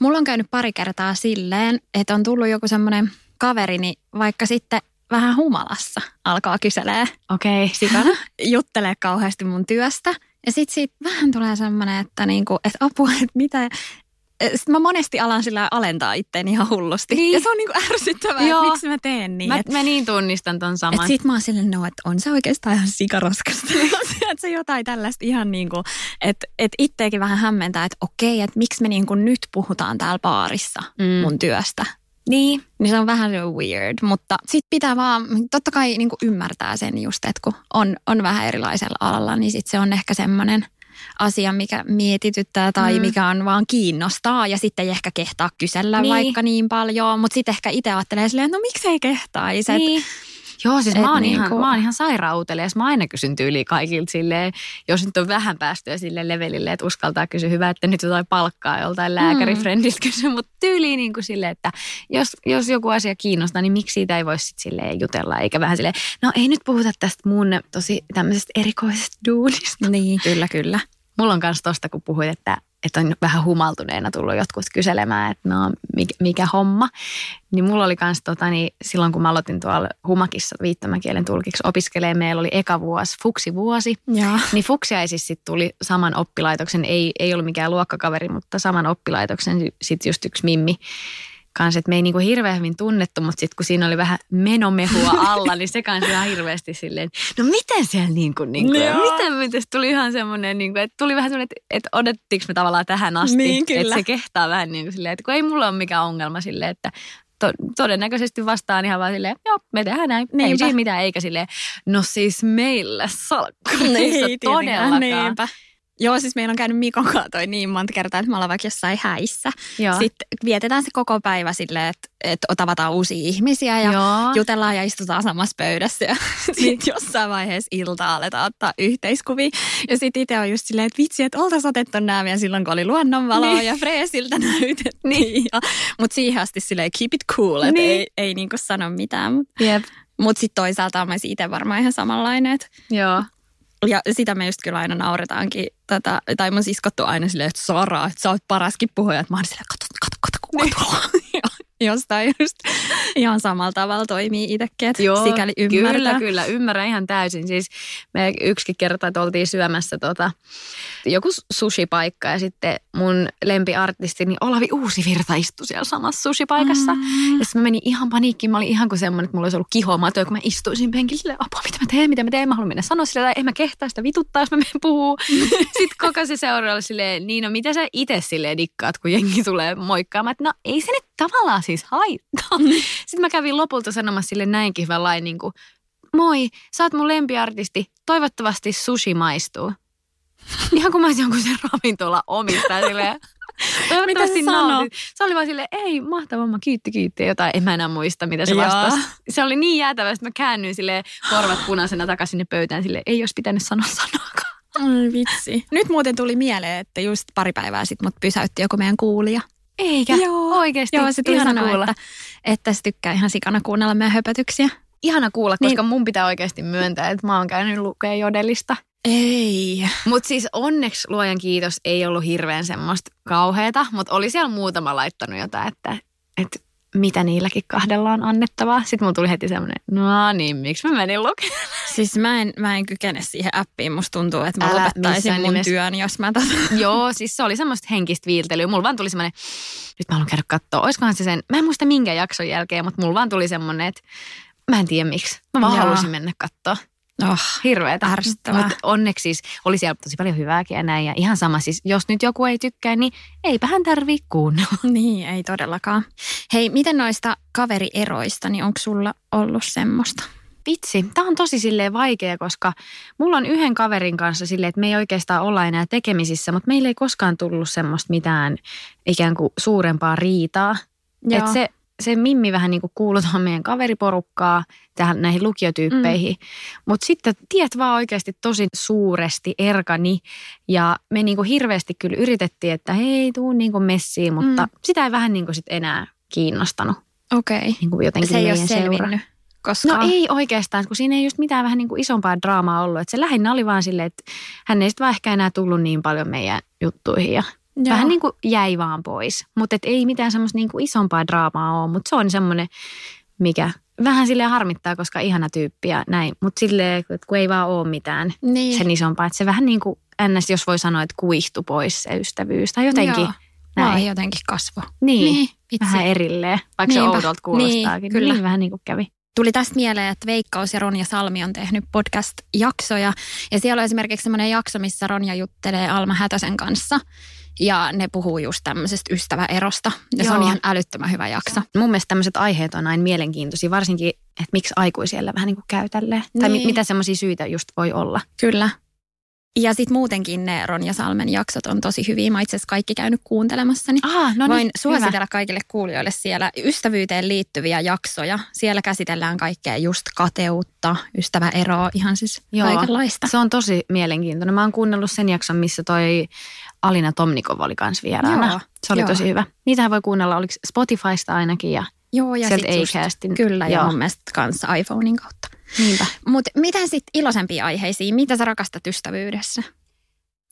[0.00, 5.36] Mulla on käynyt pari kertaa silleen, että on tullut joku semmoinen kaverini, vaikka sitten vähän
[5.36, 8.10] humalassa alkaa kyselee, okei, okay, sikana.
[8.54, 10.14] juttelee kauheasti mun työstä.
[10.46, 13.68] Ja sitten siitä vähän tulee semmoinen, että, niinku, että apua, että mitä...
[14.54, 17.14] Sitten mä monesti alan sillä alentaa itteeni ihan hullusti.
[17.14, 17.32] Niin.
[17.32, 18.60] Ja se on niinku ärsyttävää, Joo.
[18.62, 19.48] että miksi mä teen niin.
[19.48, 21.00] Mä, että mä niin tunnistan ton saman.
[21.00, 23.66] et sit mä oon silleen, no, että on se oikeastaan ihan sikaraskasta.
[24.30, 25.84] että se jotain tällaista ihan niin kuin,
[26.20, 30.18] että et itteekin vähän hämmentää, että okei, että miksi me niin kuin nyt puhutaan täällä
[30.18, 31.04] baarissa Mm.
[31.22, 31.86] mun työstä.
[32.28, 36.98] Niin, Niin se on vähän weird, mutta sit pitää vaan, totta kai niin ymmärtää sen
[36.98, 40.66] just, että kun on, on vähän erilaisella alalla, niin sit se on ehkä semmoinen
[41.18, 43.00] asia, mikä mietityttää tai Mm.
[43.00, 46.14] mikä on vaan kiinnostaa ja sitten ei ehkä kehtaa kysellä Niin.
[46.14, 50.02] vaikka niin paljon, mutta sitten ehkä itse ajattelee silleen, että no miksei kehtaisi, niin.
[50.64, 52.76] Joo, siis Et mä oon, niinku- ihan, mä oon ihan sairautelias.
[52.76, 54.52] Mä aina kysyn tyyliin kaikilta silleen,
[54.88, 58.80] jos nyt on vähän päästyä sille levelille, että uskaltaa kysyä hyvä, että nyt jotain palkkaa
[58.80, 61.70] joltain lääkärifrendiltä kysyä, mutta tyyliin niin kuin silleen, että
[62.10, 65.76] jos, jos joku asia kiinnostaa, niin miksi siitä ei voisi sit silleen jutella, eikä vähän
[65.76, 69.90] silleen, no ei nyt puhuta tästä mun tosi tämmöisestä erikoisesta duunista.
[69.90, 70.80] Niin, kyllä, kyllä.
[71.18, 75.48] Mulla on myös tosta, kun puhuit, että, että on vähän humaltuneena tullut jotkut kyselemään, että
[75.48, 76.88] no mikä, mikä homma.
[77.50, 82.14] Niin mulla oli myös tota, niin silloin, kun mä aloitin tuolla Humakissa viittomakielen tulkiksi opiskelee,
[82.14, 83.94] meillä oli eka vuosi, fuksivuosi.
[84.06, 84.38] Joo.
[84.52, 90.10] Niin fuksiaisissa sit tuli saman oppilaitoksen, ei, ei ollut mikään luokkakaveri, mutta saman oppilaitoksen sitten
[90.10, 90.76] just yksi mimmi.
[91.58, 95.10] Kanssa, että me ei niinku hirveän hyvin tunnettu, mutta sitten kun siinä oli vähän menomehua
[95.32, 99.62] alla, niin se kanssa ihan hirveästi silleen, no miten siellä niinku, niinku ja miten, miten
[99.72, 103.36] tuli ihan semmoinen, niinku, että tuli vähän semmoinen, että, että odotettiinko me tavallaan tähän asti,
[103.36, 103.80] Niin, kyllä.
[103.80, 106.70] että se kehtaa vähän niin kuin silleen, että kun ei mulla ole mikään ongelma silleen,
[106.70, 106.92] että
[107.38, 110.50] to, todennäköisesti vastaan ihan vaan silleen, joo, me tehdään näin, Niinpä.
[110.50, 111.46] ei siinä mitään, eikä silleen,
[111.86, 113.92] no siis meillä salkkarissa
[114.26, 115.00] Niin, todellakaan.
[115.00, 115.48] Niinpä.
[116.02, 118.66] Joo, siis meillä on käynyt Mikon kanssa toi niin monta kertaa, että me ollaan vaikka
[118.66, 119.50] jossain häissä.
[119.78, 119.98] Joo.
[119.98, 124.32] Sitten vietetään se koko päivä silleen, että, että tavataan uusia ihmisiä ja Joo.
[124.34, 126.04] jutellaan ja istutaan samassa pöydässä.
[126.04, 126.16] Ja
[126.60, 129.48] sitten jossain vaiheessa iltaa aletaan ottaa yhteiskuvia.
[129.90, 132.72] Ja sitten itse on just silleen, että vitsi, että oltaisiin otettu nämä vielä silloin, kun
[132.72, 133.66] oli luonnonvaloa niin.
[133.66, 134.92] ja freesiltä näytettiin.
[135.04, 135.44] Niin.
[136.00, 137.90] Mutta siihen asti silleen keep it cool, että Niin.
[138.00, 139.32] ei, ei niinku sano mitään.
[139.32, 139.82] Mutta Jep.
[140.18, 143.22] mut sitten toisaalta mä itse varmaan ihan samanlainen, että Joo.
[143.86, 148.06] Ja sitä me just kyllä aina nauretaankin, tota, tai mun siskottu aina silleen, että Sara,
[148.06, 151.08] että sä oot paraskin puhuja, että mä oon silleen, kato, kato, kato, kuka tuolla.
[151.82, 152.56] Jostain just
[153.16, 155.92] ihan samalla tavalla toimii itsekin, että sikäli ymmärtää.
[155.92, 157.48] Kyllä, kyllä, ymmärrän ihan täysin.
[157.48, 157.66] Siis
[158.14, 160.30] me yksikin kerta, että oltiin syömässä tota,
[161.06, 166.94] joku sushi-paikka ja sitten mun lempiartisti, niin Olavi Uusivirta istui siellä samassa sushi-paikassa.
[166.94, 167.38] Mm.
[167.38, 168.50] Ja sitten mä menin ihan paniikkiin.
[168.50, 171.38] Mä olin ihan kuin semmoinen, että mulla olisi ollut kihomato, kun mä istuisin penkillä silleen,
[171.40, 172.48] apua, mitä mä teen, mitä mä teen.
[172.48, 175.18] Mä haluan mennä sanoa sille, tai en mä kehtaa sitä vituttaa, jos mä menen puhuu.
[175.78, 179.74] sitten koko se seuraava silleen, niin no mitä sä itse silleen dikkaat, kun jengi tulee
[179.74, 180.32] moikkaamaan.
[180.32, 182.58] Että no ei se nyt tavallaan siis haittaa.
[183.06, 185.52] Sitten mä kävin lopulta sanomassa sille näinkin hyvän lain, niin kuin,
[186.16, 189.72] moi, sä oot mun lempiartisti, toivottavasti sushi maistuu.
[190.76, 193.20] Ihan kuin mä olisin jonkun sen ravintola omistaja silleen.
[194.06, 194.92] Mitä se nautit.
[195.14, 197.26] Se oli vaan silleen, ei mahtavaa, mä kiitti, kiitti.
[197.26, 199.08] Jotain, en mä enää muista, mitä se vastasi.
[199.28, 203.22] Se oli niin jäätävä, että mä käännyin sille korvat punaisena takaisin sinne pöytään sille ei
[203.22, 204.62] olisi pitänyt sanoa sanakaan.
[204.74, 205.66] Ai vitsi.
[205.70, 209.40] Nyt muuten tuli mieleen, että just pari päivää sitten mut pysäytti joku meidän kuulija.
[209.84, 210.58] Eikä, Joo.
[210.58, 210.96] oikeasti.
[210.96, 211.84] Joo, se tuli ihana sanoa, kuulla.
[211.90, 212.02] että,
[212.44, 214.68] että se tykkää ihan sikana kuunnella meidän höpötyksiä.
[215.02, 215.70] Ihana kuulla, Niin.
[215.70, 218.76] koska mun pitää oikeasti myöntää, että mä oon käynyt lukea jodelista.
[219.04, 219.88] Ei.
[220.04, 225.38] Mutta siis onneksi luojan kiitos ei ollut hirveän semmoista kauheata, mutta oli siellä muutama laittanut
[225.38, 225.96] jotain, että,
[226.36, 226.58] että
[226.94, 228.80] mitä niilläkin kahdella on annettavaa.
[228.84, 231.60] Sitten mulla tuli heti semmoinen, no niin, miksi mä menin lukemaan?
[231.94, 233.92] Siis mä en, mä en kykene siihen appiin.
[233.92, 235.70] Musta tuntuu, että mä Älä lopettaisin mun nimessä.
[235.70, 236.46] työn, jos mä tota...
[236.82, 238.66] Joo, siis se oli semmoista henkistä viiltelyä.
[238.66, 239.32] Mulla vaan tuli semmoinen,
[239.98, 243.02] nyt mä haluan käydä katsoa, olisikohan se sen, mä en muista minkä jakson jälkeen, mutta
[243.02, 244.00] mulla vaan tuli semmoinen, että
[244.70, 245.40] mä en tiedä miksi.
[245.54, 245.84] Mä vaan Joo.
[245.84, 246.76] halusin mennä katsoa.
[247.22, 247.38] Oh.
[247.64, 248.06] Hirveetä.
[248.06, 248.62] Ärsyttävää.
[248.62, 251.06] Mutta onneksi siis oli siellä tosi paljon hyvääkin ja näin.
[251.06, 253.12] Ja ihan sama siis, jos nyt joku ei tykkää, niin
[253.44, 254.68] eipä hän tarvii kuunnella.
[254.92, 256.04] Niin, ei todellakaan.
[256.52, 260.24] Hei, miten noista kaverieroista, niin onko sulla ollut semmoista?
[260.66, 262.72] Vitsi, tämä on tosi silleen vaikea, koska
[263.18, 266.88] mulla on yhden kaverin kanssa silleen, että me ei oikeastaan olla enää tekemisissä, mutta meillä
[266.88, 268.56] ei koskaan tullut semmoista mitään
[269.06, 270.76] ikään kuin suurempaa riitaa.
[271.22, 271.38] Joo.
[271.38, 271.68] Et se,
[272.02, 276.36] se Mimmi vähän niin kuin kuuluu tuohon meidän kaveriporukkaa, tähän näihin lukiotyyppeihin.
[276.40, 276.46] Mm.
[276.86, 280.18] Mutta sitten tiet vaan oikeasti tosi suuresti erkani
[280.68, 284.70] ja me niin kuin hirveästi kyllä yritettiin, että hei tuu niin kuin messiin, mutta mm.
[284.84, 286.96] sitä ei vähän niin kuin sit enää kiinnostanut
[287.34, 287.58] Okei.
[287.58, 287.72] Okay.
[287.80, 288.82] niin kuin jotenkin Se ei ole meidän seura.
[288.82, 289.20] selvinnyt
[289.62, 290.00] koskaan.
[290.00, 293.00] No ei oikeastaan, kun siinä ei just mitään vähän niin kuin isompaa draamaa ollut.
[293.00, 294.22] Että se lähinnä oli vaan silleen, että
[294.66, 297.42] hän ei sitten vaan ehkä enää tullut niin paljon meidän juttuihin ja
[297.76, 297.94] Joo.
[297.94, 299.44] vähän niin kuin jäi vaan pois.
[299.56, 302.66] Mutta ei mitään semmoista niin kuin isompaa draamaa ole, mutta se on semmoinen,
[303.38, 303.70] mikä
[304.04, 306.32] vähän sille harmittaa, koska ihana tyyppi ja näin.
[306.42, 308.78] Mutta silleen, että kun ei vaan ole mitään niin.
[308.78, 310.50] sen isompaa, että se vähän niin kuin ns.
[310.50, 313.32] jos voi sanoa, että kuihtu pois se ystävyys tai jotenkin Joo.
[313.76, 313.92] näin.
[313.92, 314.82] Vai jotenkin kasvo.
[315.00, 315.92] Niin, Niin, vitsi.
[315.92, 317.10] vähän erilleen, vaikka Niinpä.
[317.10, 318.02] se oudolta kuulostaakin.
[318.02, 318.32] Niin, kyllä.
[318.34, 319.06] Niin, vähän niin kuin kävi.
[319.36, 323.12] Tuli tästä mieleen, että Veikkaus ja Ronja Salmi on tehnyt podcast-jaksoja.
[323.52, 327.00] Ja siellä on esimerkiksi semmoinen jakso, missä Ronja juttelee Alma Hätösen kanssa.
[327.60, 329.92] Ja ne puhuu just tämmöisestä ystäväerosta.
[330.16, 330.46] Ja se on Joo.
[330.46, 331.60] ihan älyttömän hyvä jakso.
[331.76, 335.88] Mun mielestä tämmöiset aiheet on aina mielenkiintoisia, varsinkin, että miksi aikuisilla vähän niin kuin käy
[335.88, 336.24] tälleen.
[336.40, 336.66] Tai mi- Niin.
[336.66, 338.20] mitä semmoisia syitä just voi olla.
[338.40, 338.70] Kyllä.
[339.56, 342.30] Ja sitten muutenkin ne Ronja Salmen jaksot on tosi hyviä.
[342.30, 343.92] Mä itse asiassa kaikki käynyt kuuntelemassa.
[343.92, 345.26] Niin Ah, no Voin niin, suositella hyvä.
[345.30, 348.38] kaikille kuulijoille siellä ystävyyteen liittyviä jaksoja.
[348.52, 352.74] Siellä käsitellään kaikkea just kateutta, ystäväeroa, ihan siis Joo.
[352.74, 353.26] kaikenlaista.
[353.28, 354.54] Se on tosi mielenkiintoinen.
[354.54, 356.28] Mä oon kuunnellut sen jakson, missä toi
[356.82, 358.48] Alina Tomnikov oli kans vieraana.
[358.48, 359.08] Joo, se oli joo.
[359.08, 359.44] tosi hyvä.
[359.64, 363.34] Niitähän voi kuunnella, oliko Spotifysta ainakin ja Joo, ja sieltä sit just, Acastin.
[363.34, 365.48] Kyllä, ja mun mielestä kanssa iPhonein kautta.
[365.78, 366.06] niinpä.
[366.26, 368.14] Mutta miten sitten iloisempia aiheisiin?
[368.14, 369.62] Mitä sä rakastat ystävyydessä?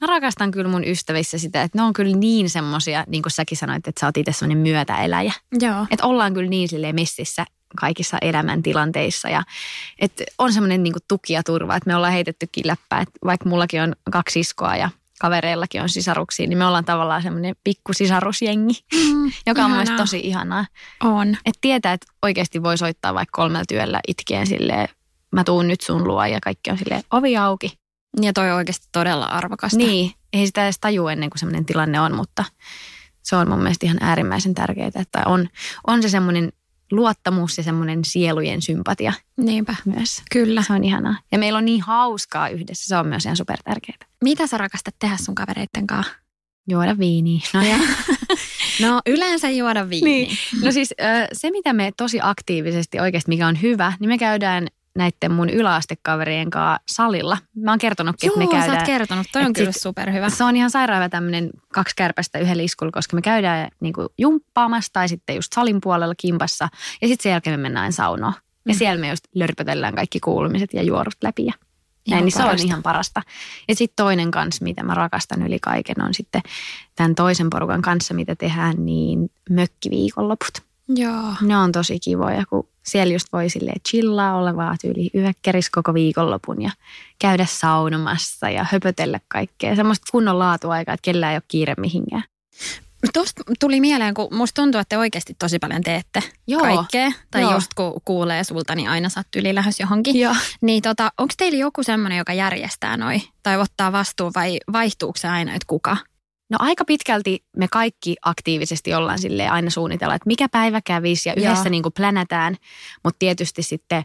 [0.00, 3.58] Mä rakastan kyllä mun ystävissä sitä, että ne on kyllä niin semmosia, niin kuin säkin
[3.58, 5.32] sanoit, että sä oot itse semmoinen myötäeläjä.
[5.60, 5.86] Joo.
[5.90, 7.44] Että ollaan kyllä niin silleen messissä
[7.76, 9.42] kaikissa elämäntilanteissa ja
[9.98, 13.82] että on semmoinen niin tuki ja turva, että me ollaan heitettykin läppää, että vaikka mullakin
[13.82, 19.64] on kaksi iskoa ja kavereillakin on sisaruksia, niin me ollaan tavallaan semmoinen pikkusisarusjengi, Mm, joka
[19.64, 20.66] on myös tosi ihanaa.
[21.04, 21.28] On.
[21.28, 24.88] Että tietää, että oikeasti voi soittaa vaikka kolmella työllä itkien silleen,
[25.32, 27.72] mä tuun nyt sun luo ja kaikki on silleen ovi auki.
[28.22, 29.76] Ja toi on oikeasti todella arvokasta.
[29.76, 32.44] Niin, ei sitä edes tajua ennen kuin semmoinen tilanne on, mutta
[33.22, 35.48] se on mun mielestä ihan äärimmäisen tärkeää, että on,
[35.86, 36.52] on se semmoinen
[36.90, 39.74] luottamus ja semmoinen sielujen sympatia Niinpä.
[39.84, 40.22] myös.
[40.30, 40.62] Kyllä.
[40.62, 41.16] Se on ihanaa.
[41.32, 43.98] Ja meillä on niin hauskaa yhdessä, se on myös ihan super tärkeää.
[44.24, 46.12] Mitä sä rakastat tehdä sun kavereitten kanssa?
[46.68, 47.40] Juoda viiniä.
[47.54, 47.76] No, ja.
[48.80, 50.04] No yleensä juoda viiniä.
[50.26, 50.38] Niin.
[50.62, 50.94] no siis
[51.32, 56.50] se, mitä me tosi aktiivisesti oikeasti, mikä on hyvä, niin me käydään näiden mun yläastekaverien
[56.50, 57.38] kanssa salilla.
[57.56, 58.78] Mä oon kertonutkin, Joo, että me sä käydään.
[58.78, 59.26] oot kertonut.
[59.32, 60.30] Toi on kyllä superhyvä.
[60.30, 64.92] Se on ihan sairaava tämmöinen kaksi kärpästä yhdellä iskulla, koska me käydään niin kuin jumppaamassa
[64.92, 66.68] tai sitten just salin puolella kimpassa.
[67.02, 68.32] Ja sitten sen jälkeen me mennään saunoon.
[68.68, 68.78] Ja Mm.
[68.78, 71.44] siellä me just lörpötellään kaikki kuulumiset ja juorut läpi.
[71.46, 71.52] Ja
[72.06, 73.22] Ihan näin, niin se on ihan parasta.
[73.68, 76.42] Ja sitten toinen kanssa, mitä mä rakastan yli kaiken, on sitten
[76.96, 80.62] tämän toisen porukan kanssa, mitä tehdään, niin mökkiviikonloput.
[80.94, 81.34] Joo.
[81.40, 85.94] Ne on tosi kivoja, kun siellä just voi silleen chillaa, olla vaan tyyli yökkäris koko
[85.94, 86.70] viikonlopun ja
[87.18, 89.76] käydä saunomassa ja höpötellä kaikkea.
[89.76, 92.24] Semmoista kunnon laatuaikaa, että kellään ei ole kiire mihinkään.
[93.12, 96.60] Tuosta tuli mieleen, kun musta tuntuu, että te oikeasti tosi paljon teette Joo.
[96.60, 97.12] kaikkea.
[97.30, 97.52] Tai Joo.
[97.52, 100.20] just kun kuulee sulta, niin aina sä oot ylilähös johonkin.
[100.20, 100.34] Joo.
[100.60, 103.20] Niin tota, onko teillä joku semmoinen, joka järjestää noi?
[103.42, 105.96] Tai ottaa vastuun vai vaihtuuko se aina, että kuka?
[106.50, 111.34] No aika pitkälti me kaikki aktiivisesti ollaan sille aina suunnitella, että mikä päivä kävisi ja
[111.34, 111.70] yhdessä Joo.
[111.70, 112.56] niin kuin plänätään.
[113.04, 114.02] Mutta tietysti sitten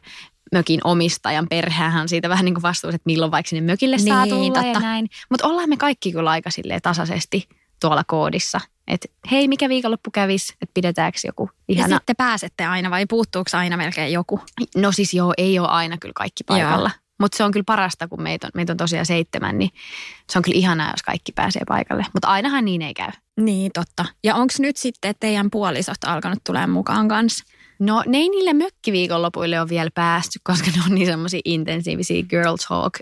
[0.51, 4.25] mökin omistajan perhehän on siitä vähän niin kuin vastuus, että milloin vaikka sinne mökille saa
[4.25, 4.79] Niin, tulla ja totta.
[4.79, 5.07] näin.
[5.29, 7.49] Mutta ollaan me kaikki kyllä aika silleen tasaisesti
[7.81, 8.61] tuolla koodissa.
[8.87, 11.95] Että hei, mikä viikonloppu kävisi, että pidetäänkö joku Ja ihana.
[11.97, 14.39] sitten pääsette aina vai puuttuuko aina melkein joku?
[14.75, 16.91] No siis joo, ei ole aina kyllä kaikki paikalla.
[17.19, 19.69] Mutta se on kyllä parasta, kun meitä on, meitä on tosiaan seitsemän, niin
[20.29, 22.05] se on kyllä ihanaa, jos kaikki pääsee paikalle.
[22.13, 23.11] Mutta ainahan niin ei käy.
[23.39, 24.05] Niin, totta.
[24.23, 27.43] Ja onko nyt sitten teidän puolisot alkanut tulemaan mukaan kanssa?
[27.79, 32.55] No ne ei niille mökkiviikonlopuille ole vielä päästy, koska ne on niin semmoisia intensiivisiä girl
[32.69, 32.93] talk.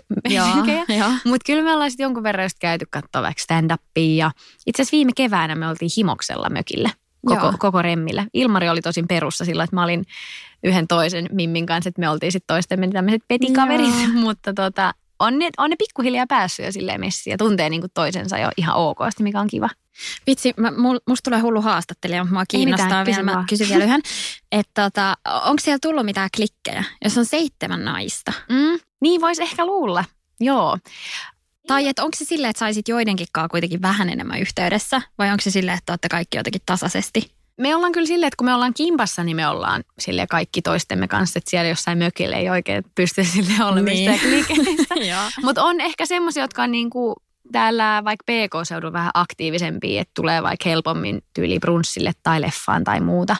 [1.24, 4.30] Mutta kyllä me ollaan sitten jonkun verran just käyty katsoa vaikka stand-upia ja
[4.66, 6.90] itse asiassa viime keväänä me oltiin himoksella mökillä.
[7.24, 7.54] Koko, Joo.
[7.58, 8.26] koko remmillä.
[8.32, 10.04] Ilmari oli tosin perussa silloin, että mä olin
[10.64, 14.08] yhden toisen Mimmin kanssa, että me oltiin sitten toistemme tämmöiset petikaverit, Joo.
[14.24, 18.38] mutta tota, on ne, on ne pikkuhiljaa päässyt jo silleen messiin ja tuntee niinku toisensa
[18.38, 19.68] jo ihan okosti, mikä on kiva.
[20.26, 23.22] Vitsi, mä, mul, musta tulee hullu haastattelija, mutta mua kiinnostaa mitään, vielä.
[23.22, 24.00] Mä kysyn vielä yhden.
[24.52, 28.32] Että tota, onko siellä tullut mitään klikkejä, jos on seitsemän naista?
[28.48, 30.04] Mm, niin voisi ehkä luulla,
[30.40, 30.78] joo.
[31.66, 35.02] Tai että onko se silleen, että saisit joidenkin kuitenkin vähän enemmän yhteydessä?
[35.18, 37.34] Vai onko se silleen, että olette kaikki jotenkin tasaisesti?
[37.60, 41.08] Me ollaan kyllä silleen, että kun me ollaan kimpassa, niin me ollaan sille kaikki toistemme
[41.08, 44.10] kanssa, että siellä jossain mökillä ei oikein pysty sille olla Niin.
[44.10, 45.30] mistään.
[45.44, 47.14] Mutta on ehkä semmoisia, jotka on niinku
[47.52, 53.36] täällä vaikka PK-seudun vähän aktiivisempia, että tulee vaikka helpommin tyyli brunssille tai leffaan tai muuta.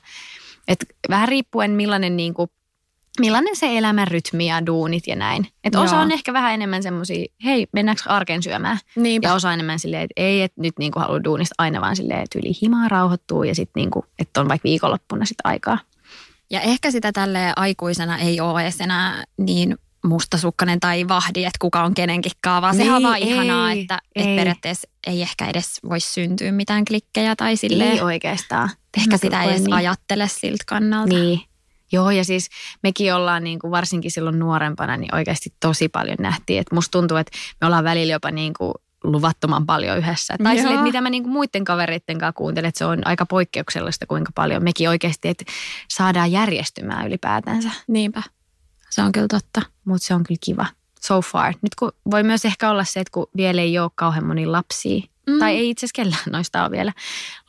[0.69, 2.51] Et vähän riippuen millainen, niinku,
[3.21, 5.47] millainen se elämän rytmi ja duunit ja näin.
[5.65, 8.79] Et osa on ehkä vähän enemmän semmoisia, hei mennäänkö arkeen syömään?
[8.97, 9.29] Niinpä.
[9.29, 12.39] Ja osa enemmän silleen, että ei, että nyt niinku haluaa duunista aina vaan silleen, että
[12.39, 15.79] yli himaa rauhoittuu ja sitten niinku, että on vaikka viikonloppuna sitten aikaa.
[16.51, 21.83] Ja ehkä sitä tälle aikuisena ei ole edes enää niin mustasukkainen tai vahdi, että kuka
[21.85, 24.23] on kenenkinkaan, vaan sehän on Niin, vaan ihanaa, ei, että, ei.
[24.23, 27.93] että periaatteessa ei ehkä edes voisi syntyä mitään klikkejä tai silleen.
[27.93, 28.71] Ei oikeastaan.
[28.97, 29.73] Ehkä Mä sitä ei edes niin.
[29.75, 31.15] ajattele siltä kannalta.
[31.15, 31.41] Niin.
[31.95, 32.49] Joo, ja siis
[32.83, 36.61] mekin ollaan niin kuin varsinkin silloin nuorempana niin oikeasti tosi paljon nähtiin.
[36.61, 40.35] Että musta tuntuu, että me ollaan välillä jopa niin kuin luvattoman paljon yhdessä.
[40.43, 44.07] Tai että mitä mä niin kuin muiden kavereiden kanssa kuuntelen, että se on aika poikkeuksellista,
[44.07, 45.45] kuinka paljon mekin oikeasti, että
[45.91, 47.71] saadaan järjestymään ylipäätänsä.
[47.87, 48.23] Niinpä.
[48.91, 49.63] Se on kyllä totta.
[49.85, 50.67] Mutta se on kyllä kiva.
[51.01, 51.55] So far.
[51.63, 55.03] Nyt kun voi myös ehkä olla se, että kun vielä ei ole kauhean moni lapsia,
[55.27, 55.39] Mm.
[55.39, 56.93] tai ei itse asiassa kellään noista ole vielä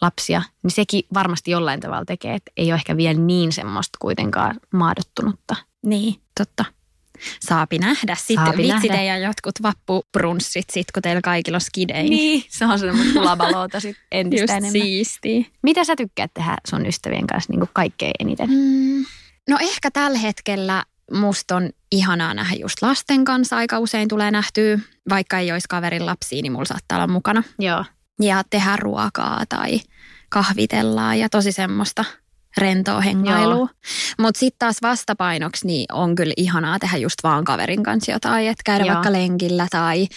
[0.01, 4.59] lapsia, niin sekin varmasti jollain tavalla tekee, että ei ole ehkä vielä niin semmoista kuitenkaan
[4.73, 5.55] maadottunutta.
[5.85, 6.65] Niin, totta.
[7.47, 8.35] Saapi nähdä sitten.
[8.45, 8.93] Saapi Vitsi nähdä.
[8.93, 12.09] teidän jotkut vappubrunssit sit, kun teillä kaikilla on skidei.
[12.09, 14.71] Niin, se on semmoista labaloota sit entistä Just enemmän.
[14.71, 15.43] siistiä.
[15.61, 18.49] Mitä sä tykkäät tehdä sun ystävien kanssa niin kaikkein eniten?
[18.49, 19.05] Mm.
[19.49, 23.57] No ehkä tällä hetkellä musta on ihanaa nähdä just lasten kanssa.
[23.57, 24.79] Aika usein tulee nähtyä,
[25.09, 27.43] vaikka ei olisi kaverin lapsia, niin mulla saattaa olla mukana.
[27.59, 27.85] Joo.
[28.21, 29.79] Ja tehdä ruokaa tai
[30.29, 32.05] kahvitellaan ja tosi semmoista
[32.57, 33.67] rentoa hengailua.
[34.19, 38.61] Mutta sitten taas vastapainoksi niin on kyllä ihanaa tehdä just vaan kaverin kanssa jotain, että
[38.65, 38.93] käydä Joo.
[38.93, 40.07] vaikka lenkillä tai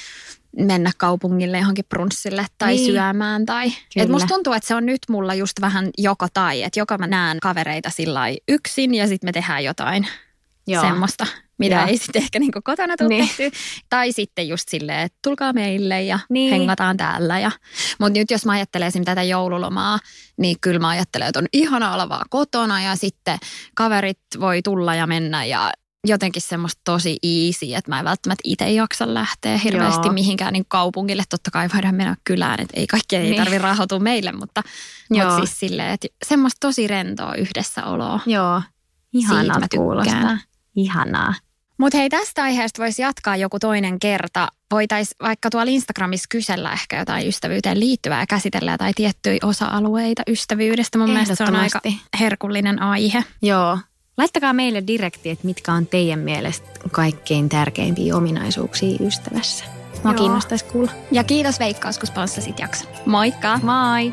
[0.57, 2.93] mennä kaupungille johonkin brunssille tai Niin.
[2.93, 3.47] syömään.
[3.47, 3.73] Tai.
[3.97, 7.07] Et musta tuntuu, että se on nyt mulla just vähän joko tai, että joko mä
[7.07, 10.07] näen kavereita sillä yksin ja sitten me tehdään jotain
[10.67, 10.83] Joo.
[10.83, 11.27] semmoista
[11.59, 13.29] mitä ei sitten ehkä niin kotona tule Niin.
[13.37, 13.51] tehty.
[13.91, 16.51] Tai sitten just silleen, että tulkaa meille ja Niin.
[16.51, 17.39] hengataan täällä.
[17.41, 17.51] Ja...
[18.01, 19.05] Mutta nyt jos mä ajattelen esim.
[19.05, 19.99] tätä joululomaa,
[20.39, 23.39] niin kyllä mä ajattelen, että on ihana olla vaan kotona ja sitten
[23.75, 25.73] kaverit voi tulla ja mennä ja
[26.07, 30.13] jotenkin semmoista tosi easy, että mä en välttämättä itse jaksa lähteä hirveästi Joo.
[30.13, 31.23] mihinkään niin kaupungille.
[31.31, 33.45] Totta kai voidaan mennä kylään, että ei kaikkea ei Niin.
[33.45, 34.63] tarvi rahoitua meille, mutta,
[35.11, 35.25] Joo.
[35.31, 38.21] mutta siis silleen, että semmoista tosi rentoa yhdessäoloa.
[38.27, 38.63] Joo.
[39.13, 40.39] Ihanaa kuulostaa.
[40.77, 41.35] Ihanaa.
[41.79, 44.49] Mutta hei, tästä aiheesta voisi jatkaa joku toinen kerta.
[44.71, 50.99] Voitaisiin vaikka tuolla Instagramissa kysellä ehkä jotain ystävyyteen liittyvää ja käsitellä jotain tiettyjä osa-alueita ystävyydestä.
[50.99, 51.81] Mun mielestä se on aika
[52.21, 53.25] herkullinen aihe.
[53.43, 53.79] Joo.
[54.17, 59.65] Laittakaa meille direkti, että mitkä on teidän mielestä kaikkein tärkeimpiä ominaisuuksia ystävässä.
[60.05, 60.19] Mua Joo.
[60.19, 60.91] kiinnostaisi kuulla.
[61.11, 62.91] Ja kiitos Veikkaus, kun sponssasit jakson.
[63.07, 63.61] Moikka!
[63.63, 64.13] Moi!